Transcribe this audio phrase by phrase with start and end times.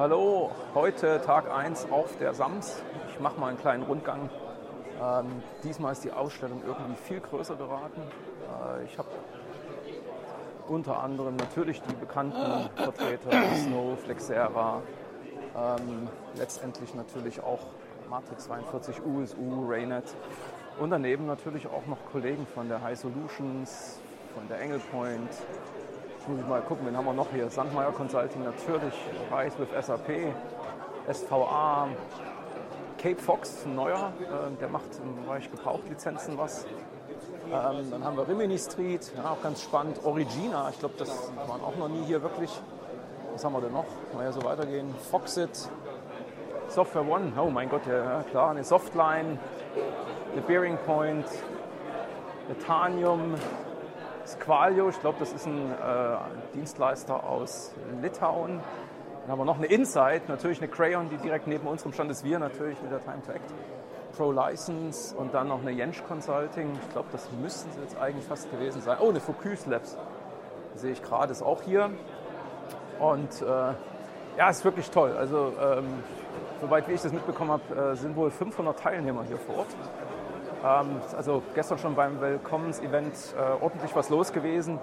[0.00, 2.82] Hallo, heute Tag 1 auf der SAMS.
[3.10, 4.30] Ich mache mal einen kleinen Rundgang.
[4.98, 5.26] Ähm,
[5.62, 8.00] diesmal ist die Ausstellung irgendwie viel größer geraten.
[8.00, 9.08] Äh, ich habe
[10.68, 14.80] unter anderem natürlich die bekannten Vertreter Snow, Flexera,
[15.54, 17.60] ähm, letztendlich natürlich auch
[18.08, 20.06] Matrix 42, USU, Raynet
[20.78, 24.00] und daneben natürlich auch noch Kollegen von der High Solutions,
[24.34, 25.28] von der Engelpoint,
[26.20, 27.48] Jetzt muss ich mal gucken, wen haben wir noch hier?
[27.48, 28.92] Sandmeier Consulting natürlich,
[29.32, 30.34] Rise with SAP,
[31.10, 31.88] SVA,
[32.98, 36.66] Cape Fox, ein neuer, äh, der macht im Bereich Gebrauchtlizenzen was.
[37.50, 40.04] Ähm, dann haben wir Rimini Street, ja, auch ganz spannend.
[40.04, 42.50] Origina, ich glaube, das waren auch noch nie hier wirklich.
[43.32, 43.86] Was haben wir denn noch?
[44.14, 44.94] Mal ja so weitergehen.
[45.10, 45.70] Foxit,
[46.68, 49.38] Software One, oh mein Gott, ja, klar, eine Softline,
[50.34, 51.24] The Bearing Point,
[52.50, 53.36] Etanium,
[54.30, 56.16] Squalio, ich glaube, das ist ein äh,
[56.54, 58.60] Dienstleister aus Litauen.
[59.22, 62.24] Dann haben wir noch eine Insight, natürlich eine Crayon, die direkt neben unserem stand ist,
[62.24, 63.52] wir natürlich mit der Time to Act.
[64.16, 66.78] Pro License und dann noch eine Jensch Consulting.
[66.82, 68.98] Ich glaube, das müssten sie jetzt eigentlich fast gewesen sein.
[69.00, 69.96] Oh, eine Focus Labs.
[70.74, 71.90] Sehe ich gerade, ist auch hier.
[72.98, 73.46] Und äh,
[74.36, 75.14] ja, ist wirklich toll.
[75.16, 75.86] Also, ähm,
[76.60, 79.68] soweit wie ich das mitbekommen habe, äh, sind wohl 500 Teilnehmer hier vor Ort.
[80.64, 84.78] Ähm, also gestern schon beim Willkommensevent äh, ordentlich was los gewesen.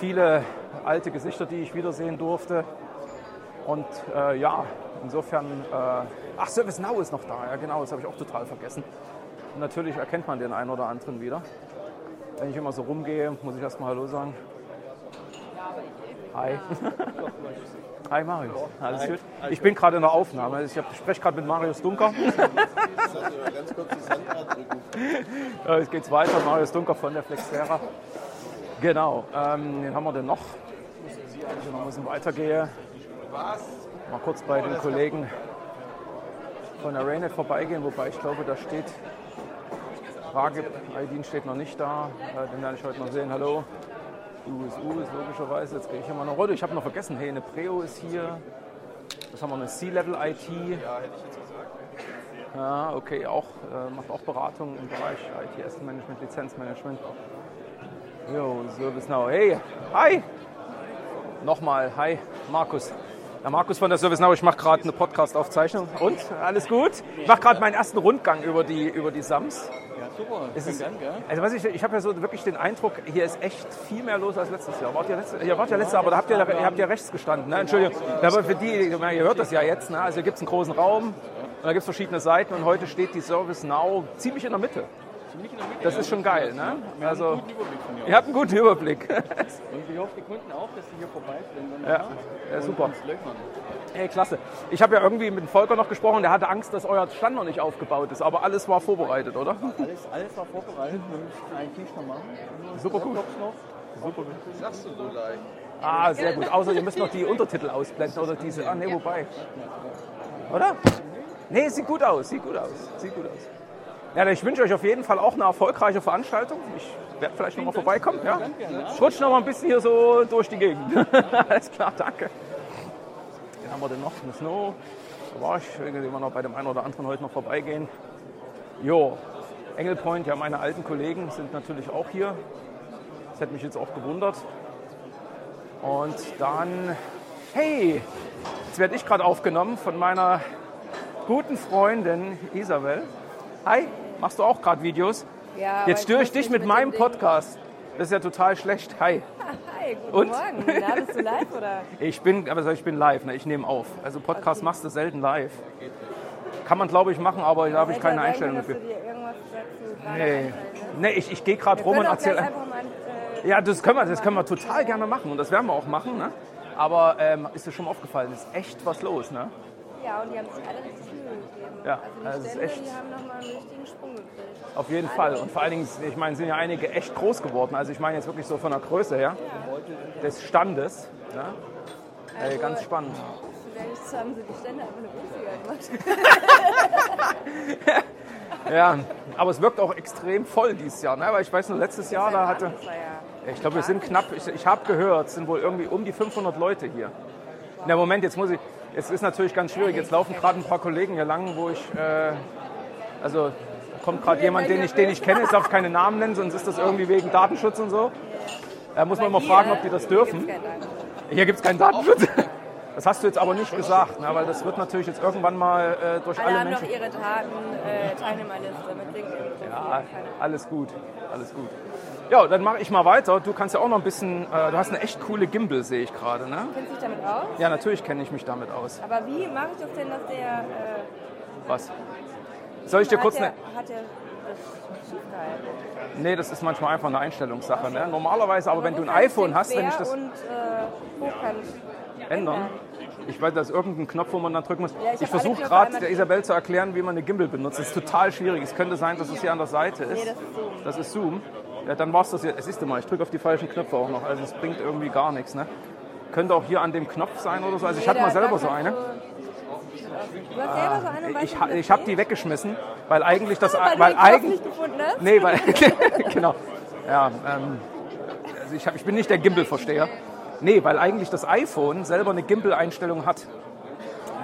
[0.00, 0.42] Viele
[0.84, 2.64] alte Gesichter, die ich wiedersehen durfte.
[3.66, 4.64] Und äh, ja,
[5.02, 5.76] insofern, äh,
[6.36, 8.82] ach, ServiceNow ist noch da, ja genau, das habe ich auch total vergessen.
[9.58, 11.42] Natürlich erkennt man den einen oder anderen wieder.
[12.38, 14.34] Wenn ich immer so rumgehe, muss ich erstmal Hallo sagen.
[16.34, 16.58] Hi.
[18.10, 19.18] Hi Marius, alles gut?
[19.50, 20.64] Ich bin gerade in der Aufnahme.
[20.64, 22.12] Ich spreche gerade mit Marius Dunker.
[25.68, 26.40] Jetzt geht's weiter.
[26.44, 27.80] Marius Dunker von der Flexera.
[28.80, 29.24] Genau.
[29.34, 30.40] Ähm, den haben wir denn noch?
[31.04, 32.68] Wenn ich noch ein bisschen weitergehe.
[33.30, 35.28] Mal kurz bei den Kollegen
[36.82, 38.86] von der Raynet vorbeigehen, wobei ich glaube, da steht
[40.32, 40.64] Frage,
[40.96, 42.08] Aidin steht noch nicht da.
[42.52, 43.30] Den werde ich heute noch sehen.
[43.30, 43.64] Hallo.
[44.46, 46.52] USU ist logischerweise, jetzt gehe ich hier mal noch runter.
[46.52, 48.38] Ich habe noch vergessen, hey, eine Preo ist hier.
[49.30, 50.48] Was haben wir, eine C-Level IT?
[50.48, 51.70] Ja, hätte ich jetzt gesagt.
[52.54, 56.98] Ja, okay, auch, äh, macht auch Beratung im Bereich IT Asset Management, Lizenzmanagement.
[58.34, 59.30] Jo, ServiceNow.
[59.30, 59.58] Hey,
[59.92, 60.22] hi!
[61.44, 62.18] Nochmal, hi,
[62.50, 62.92] Markus.
[63.42, 65.88] Ja, Markus von der ServiceNow, ich mache gerade eine Podcast-Aufzeichnung.
[65.98, 66.16] Und?
[66.40, 66.92] Alles gut?
[67.20, 69.68] Ich mache gerade meinen ersten Rundgang über die, über die SAMS.
[69.98, 70.48] Ja, super.
[70.54, 71.14] Ist Dank, ja.
[71.28, 74.16] Also was ich, ich habe ja so wirklich den Eindruck, hier ist echt viel mehr
[74.18, 74.94] los als letztes Jahr.
[74.94, 76.86] Wart ihr, letzte, ihr wart ja letztes Jahr, aber da habt ihr, ihr habt ja
[76.86, 77.50] rechts gestanden.
[77.50, 77.58] Ne?
[77.58, 78.00] Entschuldigung.
[78.22, 80.00] Aber für die, ihr hört das ja jetzt, ne?
[80.00, 81.14] also hier gibt es einen großen Raum und
[81.64, 84.84] da gibt es verschiedene Seiten und heute steht die ServiceNow ziemlich in der Mitte.
[85.32, 85.82] Ziemlich in der Mitte.
[85.82, 86.76] Das ist schon geil, ne?
[86.98, 89.08] Wir also, haben einen guten Überblick von Ihr habt einen guten Überblick.
[89.10, 91.84] und ich hoffe, die Kunden auch, dass sie hier vorbeifliegen.
[91.86, 92.04] Ja,
[92.52, 92.90] ja super.
[93.94, 94.38] Hey, klasse.
[94.70, 97.36] Ich habe ja irgendwie mit dem Volker noch gesprochen, der hatte Angst, dass euer Stand
[97.36, 99.56] noch nicht aufgebaut ist, aber alles war vorbereitet, oder?
[99.78, 102.22] Alles, alles war vorbereitet, wir müssen eigentlich noch machen.
[102.76, 103.18] Super gut.
[103.94, 104.26] Super gut.
[104.60, 105.38] Sagst du so leicht.
[105.80, 106.52] Ah, sehr gut.
[106.52, 108.68] Außer ihr müsst noch die Untertitel ausblenden oder diese.
[108.68, 109.26] Ah, nee, wobei.
[110.52, 110.76] Oder?
[111.48, 113.61] Nee, sieht gut aus, sieht gut aus, sieht gut aus.
[114.14, 116.58] Ja, ich wünsche euch auf jeden Fall auch eine erfolgreiche Veranstaltung.
[116.76, 116.86] Ich
[117.20, 118.20] werde vielleicht noch mal vorbeikommen.
[118.24, 118.40] Ja?
[118.92, 121.06] Ich rutsche noch mal ein bisschen hier so durch die Gegend.
[121.48, 122.30] Alles klar, danke
[123.72, 124.12] haben wir denn noch?
[124.22, 124.74] Eine Snow.
[125.34, 127.88] Da war ich, irgendwie immer noch bei dem einen oder anderen heute noch vorbeigehen.
[128.82, 129.16] Jo,
[129.76, 132.36] Engelpoint, ja, meine alten Kollegen sind natürlich auch hier.
[133.30, 134.36] Das hätte mich jetzt auch gewundert.
[135.80, 136.96] Und dann,
[137.54, 138.02] hey,
[138.66, 140.40] jetzt werde ich gerade aufgenommen von meiner
[141.26, 143.02] guten Freundin Isabel.
[143.64, 143.86] Hi,
[144.20, 145.24] machst du auch gerade Videos?
[145.56, 147.60] Ja, jetzt störe ich dich mit, mit meinem Podcast.
[147.96, 148.96] Das ist ja total schlecht.
[148.98, 149.22] Hi.
[149.80, 150.28] Hi, guten Und?
[150.30, 150.80] Morgen.
[150.80, 151.82] Na, bist du live oder?
[152.00, 153.36] Ich bin, aber ich bin live, ne?
[153.36, 153.86] ich nehme auf.
[154.02, 154.64] Also Podcast okay.
[154.64, 155.52] machst du selten live.
[156.64, 158.76] Kann man glaube ich machen, aber da habe ich keine Einstellung dafür.
[160.16, 160.52] Nee,
[160.98, 162.48] nee ich, ich gehe gerade rum und erzähle.
[163.44, 165.72] Äh, ja, das können wir, das können wir total gerne machen und das werden wir
[165.72, 166.18] auch machen.
[166.18, 166.32] Ne?
[166.76, 169.48] Aber ähm, ist dir schon aufgefallen, ist echt was los, ne?
[170.04, 171.11] Ja, und die haben sich alle richtig.
[171.84, 172.86] Ja, also die Stände, ist echt.
[172.86, 174.76] Die haben nochmal einen richtigen Sprung gekriegt.
[174.76, 175.36] Auf jeden Fall.
[175.36, 177.74] Und vor allen Dingen, ich meine, sind ja einige echt groß geworden.
[177.74, 180.22] Also ich meine jetzt wirklich so von der Größe her ja.
[180.22, 181.08] des Standes.
[181.34, 181.44] Ne?
[182.40, 183.14] Also, ganz spannend.
[183.74, 185.08] Vielleicht haben sie die Stände einfach eine
[187.88, 188.04] gemacht.
[188.70, 188.98] ja,
[189.36, 191.16] aber es wirkt auch extrem voll dieses Jahr.
[191.16, 191.26] Ne?
[191.30, 192.72] Weil ich weiß nur, letztes Jahr, da hatte...
[193.44, 196.12] Ich glaube, wir sind knapp, ich, ich habe gehört, es sind wohl irgendwie um die
[196.12, 197.10] 500 Leute hier.
[197.86, 198.60] Na Moment, jetzt muss ich,
[198.94, 199.96] es ist natürlich ganz schwierig.
[199.96, 202.32] Jetzt laufen gerade ein paar Kollegen hier lang, wo ich, äh,
[203.22, 203.52] also
[204.04, 206.66] kommt gerade jemand, den ich, den ich kenne, ich darf keine Namen nennen, sonst ist
[206.66, 208.10] das irgendwie wegen Datenschutz und so.
[208.94, 210.48] Da muss man immer fragen, ob die das dürfen.
[211.30, 212.26] Hier gibt es keinen Datenschutz.
[212.94, 214.28] Das hast du jetzt aber nicht gesagt, ne?
[214.32, 216.84] weil das wird natürlich jetzt irgendwann mal äh, durch Alle alle, haben Menschen...
[216.84, 217.48] noch ihre Daten,
[217.86, 219.52] äh, Teilnehmerliste mit LinkedIn.
[219.70, 220.02] Ja,
[220.40, 220.88] alles gut,
[221.32, 221.68] alles gut.
[222.30, 223.40] Ja, dann mache ich mal weiter.
[223.40, 226.02] Du kannst ja auch noch ein bisschen, äh, du hast eine echt coole Gimbal, sehe
[226.02, 226.66] ich gerade, ne?
[226.74, 227.44] Kennst du dich damit aus?
[227.58, 229.00] Ja, natürlich kenne ich mich damit aus.
[229.02, 230.38] Aber wie mache ich das denn, dass der...
[230.38, 231.90] Äh, Was?
[232.86, 233.54] Soll ich dir kurz der, eine...
[233.76, 234.06] Hat der das?
[236.18, 237.90] Nee, das ist manchmal einfach eine Einstellungssache.
[237.90, 238.06] Ne?
[238.08, 242.68] Normalerweise, aber wenn du ein iPhone hast, wenn ich das Und äh, ändern,
[243.28, 244.94] ich weiß, da ist irgendein Knopf, wo man dann drücken muss.
[245.04, 247.78] Ja, ich ich versuche gerade der Isabel zu erklären, wie man eine Gimbal benutzt.
[247.78, 248.62] Das ist total schwierig.
[248.62, 250.24] Es könnte sein, dass es hier an der Seite ist.
[250.24, 250.72] Nee, das ist Zoom.
[250.84, 251.42] Das ist Zoom.
[251.86, 252.62] Ja, dann war es das jetzt.
[252.62, 254.24] Siehst du mal, ich drücke auf die falschen Knöpfe auch noch.
[254.24, 255.54] Also es bringt irgendwie gar nichts.
[255.54, 255.66] Ne?
[256.32, 257.86] Könnte auch hier an dem Knopf sein oder so.
[257.86, 258.92] Also ich hatte mal selber so eine.
[258.92, 262.76] Du, hast selber so weißt Ich, ich habe die weggeschmissen,
[263.08, 263.74] weil eigentlich das...
[263.96, 264.60] Weil weil eigentlich?
[265.20, 265.58] Nee, weil.
[266.32, 266.54] genau.
[267.06, 267.80] Ja, ähm,
[268.62, 270.08] also ich, hab, ich bin nicht der Gimbal-Versteher.
[270.62, 273.46] Nee, weil eigentlich das iPhone selber eine Gimbal-Einstellung hat.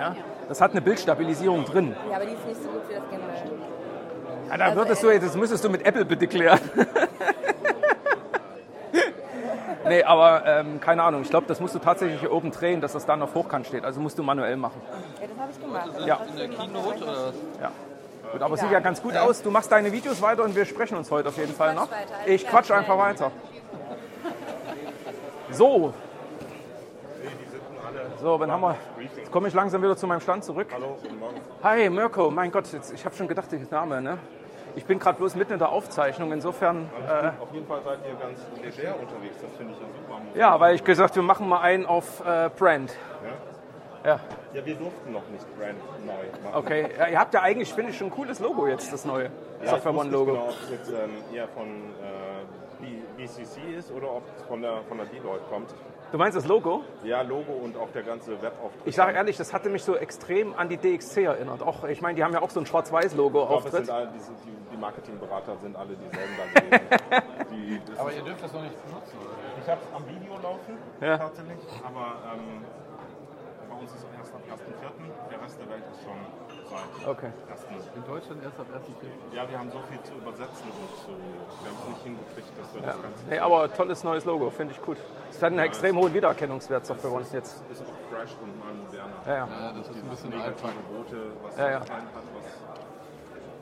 [0.00, 0.16] Ja?
[0.48, 1.94] Das hat eine Bildstabilisierung drin.
[2.10, 3.28] Ja, aber die ist nicht so gut wie das Gimbal.
[4.50, 6.58] Ja, da Also, würdest du, das müsstest du mit Apple bitte klären.
[9.88, 11.22] nee, aber ähm, keine Ahnung.
[11.22, 13.84] Ich glaube, das musst du tatsächlich hier oben drehen, dass das dann auf Hochkant steht.
[13.84, 14.80] Also musst du manuell machen.
[15.20, 15.90] Ja, das habe ich gemacht.
[16.06, 16.18] Ja.
[16.30, 17.34] In der Keynote oder was?
[17.60, 17.70] Ja.
[18.32, 19.42] Gut, aber sieht ja ganz gut aus.
[19.42, 21.88] Du machst deine Videos weiter und wir sprechen uns heute auf jeden Fall noch.
[22.26, 23.30] Ich quatsch einfach weiter.
[25.50, 25.94] So.
[28.20, 28.76] So, dann haben wir.
[29.16, 30.68] Jetzt komme ich langsam wieder zu meinem Stand zurück.
[30.72, 31.36] Hallo, guten Morgen.
[31.62, 32.30] Hi, Mirko.
[32.30, 34.18] Mein Gott, jetzt, ich habe schon gedacht, der Name, ne?
[34.74, 36.32] Ich bin gerade bloß mitten in der Aufzeichnung.
[36.32, 38.40] Insofern, äh, Auf jeden Fall seid ihr ganz
[38.76, 40.20] leger unterwegs, das finde ich ja super.
[40.34, 42.92] ja, weil ich gesagt, wir machen mal einen auf äh, Brand.
[44.04, 44.20] Ja,
[44.52, 46.12] Ja, wir durften noch nicht Brand neu
[46.44, 46.54] machen.
[46.56, 46.88] okay.
[46.98, 49.30] Ja, ihr habt ja eigentlich, finde ich, schon ein cooles Logo jetzt, das neue
[49.64, 50.32] Ja, Software ich One Logo.
[50.32, 54.60] nicht genau, ob es jetzt ähm, eher von äh, BCC ist oder ob es von
[54.62, 55.74] der, von der Deloitte kommt.
[56.10, 56.84] Du meinst das Logo?
[57.04, 58.86] Ja, Logo und auch der ganze Webauftritt.
[58.86, 61.60] Ich sage ehrlich, das hatte mich so extrem an die DXC erinnert.
[61.62, 63.86] Auch, ich meine, die haben ja auch so ein Schwarz-Weiß-Logo Ich glaube, es auftritt.
[63.86, 66.86] sind alle, diese, die, die Marketingberater sind alle dieselben da gewesen.
[67.52, 69.36] die, Aber ihr dürft das noch nicht benutzen, oder?
[69.62, 71.18] ich habe es am Video laufen, Ja.
[71.18, 72.64] tatsächlich, aber ähm,
[73.68, 75.30] bei uns ist es erst ab 1.4.
[75.30, 76.16] Der Rest der Welt ist schon
[76.72, 77.30] seit Okay.
[77.52, 77.66] 1.
[77.96, 79.36] In Deutschland erst ab 1.4.
[79.36, 82.74] Ja, wir haben so viel zu übersetzen und zu, wir haben es nicht hingekriegt, dass
[82.74, 83.24] wir das Ganze.
[83.28, 84.96] Nee, aber tolles neues Logo, finde ich gut.
[85.38, 87.62] Es hat einen extrem hohen Wiedererkennungswert Software One jetzt.
[87.70, 89.22] ist auch fresh und mal moderner.
[89.24, 89.46] Ja, ja.
[89.46, 90.96] Ja, das ist ein bisschen Negative altbacken.
[90.96, 91.78] Rote, was Ja, ja.
[91.78, 92.44] hat, was.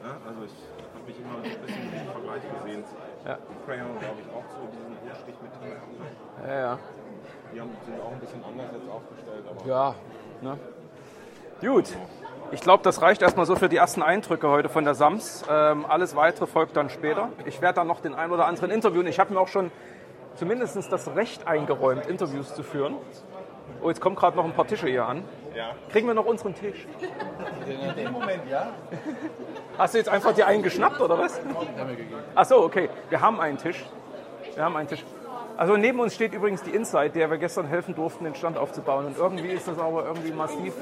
[0.01, 0.57] Ja, also ich
[0.97, 2.85] habe mich immer so ein bisschen im Vergleich gesehen.
[3.27, 3.39] Ja.
[3.67, 6.49] Crayon, glaube ich, auch so diesen Rotstich mit drin.
[6.49, 6.79] Ja, ja.
[7.53, 9.95] Die haben, sind auch ein bisschen anders jetzt aufgestellt, aber Ja,
[10.41, 10.59] ne?
[11.61, 11.95] Gut.
[12.53, 15.45] Ich glaube, das reicht erstmal so für die ersten Eindrücke heute von der SAMS.
[15.51, 17.29] Ähm, alles weitere folgt dann später.
[17.45, 19.07] Ich werde dann noch den einen oder anderen interviewen.
[19.09, 19.71] Ich habe mir auch schon
[20.37, 22.97] zumindest das Recht eingeräumt, Interviews zu führen.
[23.83, 25.25] Oh, jetzt kommen gerade noch ein paar Tische hier an.
[25.55, 25.71] ja.
[25.91, 26.87] Kriegen wir noch unseren Tisch?
[27.67, 28.69] In dem Moment, ja.
[29.77, 31.41] Hast du jetzt einfach dir einen geschnappt oder was?
[32.35, 32.89] Ach so, okay.
[33.11, 33.85] Wir haben einen Tisch.
[34.55, 35.05] Wir haben einen Tisch.
[35.57, 39.07] Also neben uns steht übrigens die Insight, der wir gestern helfen durften, den Stand aufzubauen.
[39.07, 40.75] Und irgendwie ist das aber irgendwie massiv,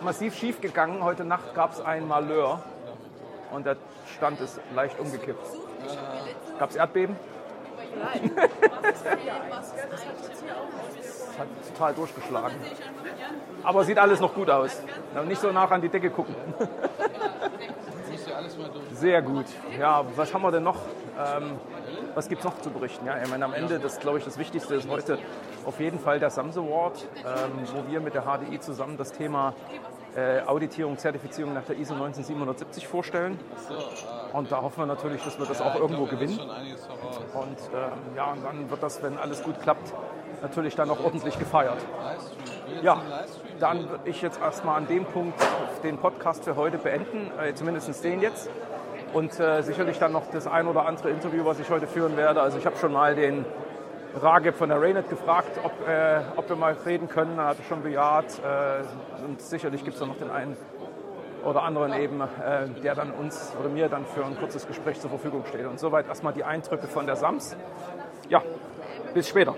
[0.00, 1.02] massiv schief gegangen.
[1.02, 2.62] Heute Nacht gab es ein Malheur
[3.52, 3.76] und der
[4.16, 5.44] Stand ist leicht umgekippt.
[6.58, 7.16] Gab es Erdbeben?
[11.00, 12.56] Es hat total durchgeschlagen.
[13.62, 14.82] Aber sieht alles noch gut aus.
[15.26, 16.34] Nicht so nach an die Decke gucken.
[18.92, 19.46] Sehr gut.
[19.78, 20.78] Ja, was haben wir denn noch?
[21.18, 21.58] Ähm,
[22.14, 23.06] was gibt es noch zu berichten?
[23.06, 25.18] Ja, ich meine, am Ende, das glaube ich, das Wichtigste ist heute
[25.66, 29.52] auf jeden Fall der SAMS Award, ähm, wo wir mit der HDI zusammen das Thema
[30.16, 33.38] äh, Auditierung, Zertifizierung nach der ISO 19770 vorstellen.
[34.32, 36.38] Und da hoffen wir natürlich, dass wir das auch irgendwo gewinnen.
[36.50, 37.18] Einiges voraus.
[37.34, 39.92] Und ähm, ja, und dann wird das, wenn alles gut klappt,
[40.42, 41.78] natürlich dann auch ordentlich gefeiert.
[42.82, 43.00] Ja,
[43.60, 45.40] dann würde ich jetzt erstmal an dem Punkt
[45.82, 48.50] den Podcast für heute beenden, äh, zumindest den jetzt.
[49.12, 52.42] Und äh, sicherlich dann noch das ein oder andere Interview, was ich heute führen werde.
[52.42, 53.46] Also ich habe schon mal den
[54.20, 57.38] Rageb von der Raynet gefragt, ob, äh, ob wir mal reden können.
[57.38, 58.26] Er hat schon bejaht.
[58.44, 60.56] Äh, und sicherlich gibt es dann noch den einen
[61.46, 65.10] oder anderen eben, äh, der dann uns oder mir dann für ein kurzes Gespräch zur
[65.10, 65.66] Verfügung steht.
[65.66, 67.56] Und soweit erstmal die Eindrücke von der SAMS.
[68.28, 68.42] Ja,
[69.14, 69.54] bis später.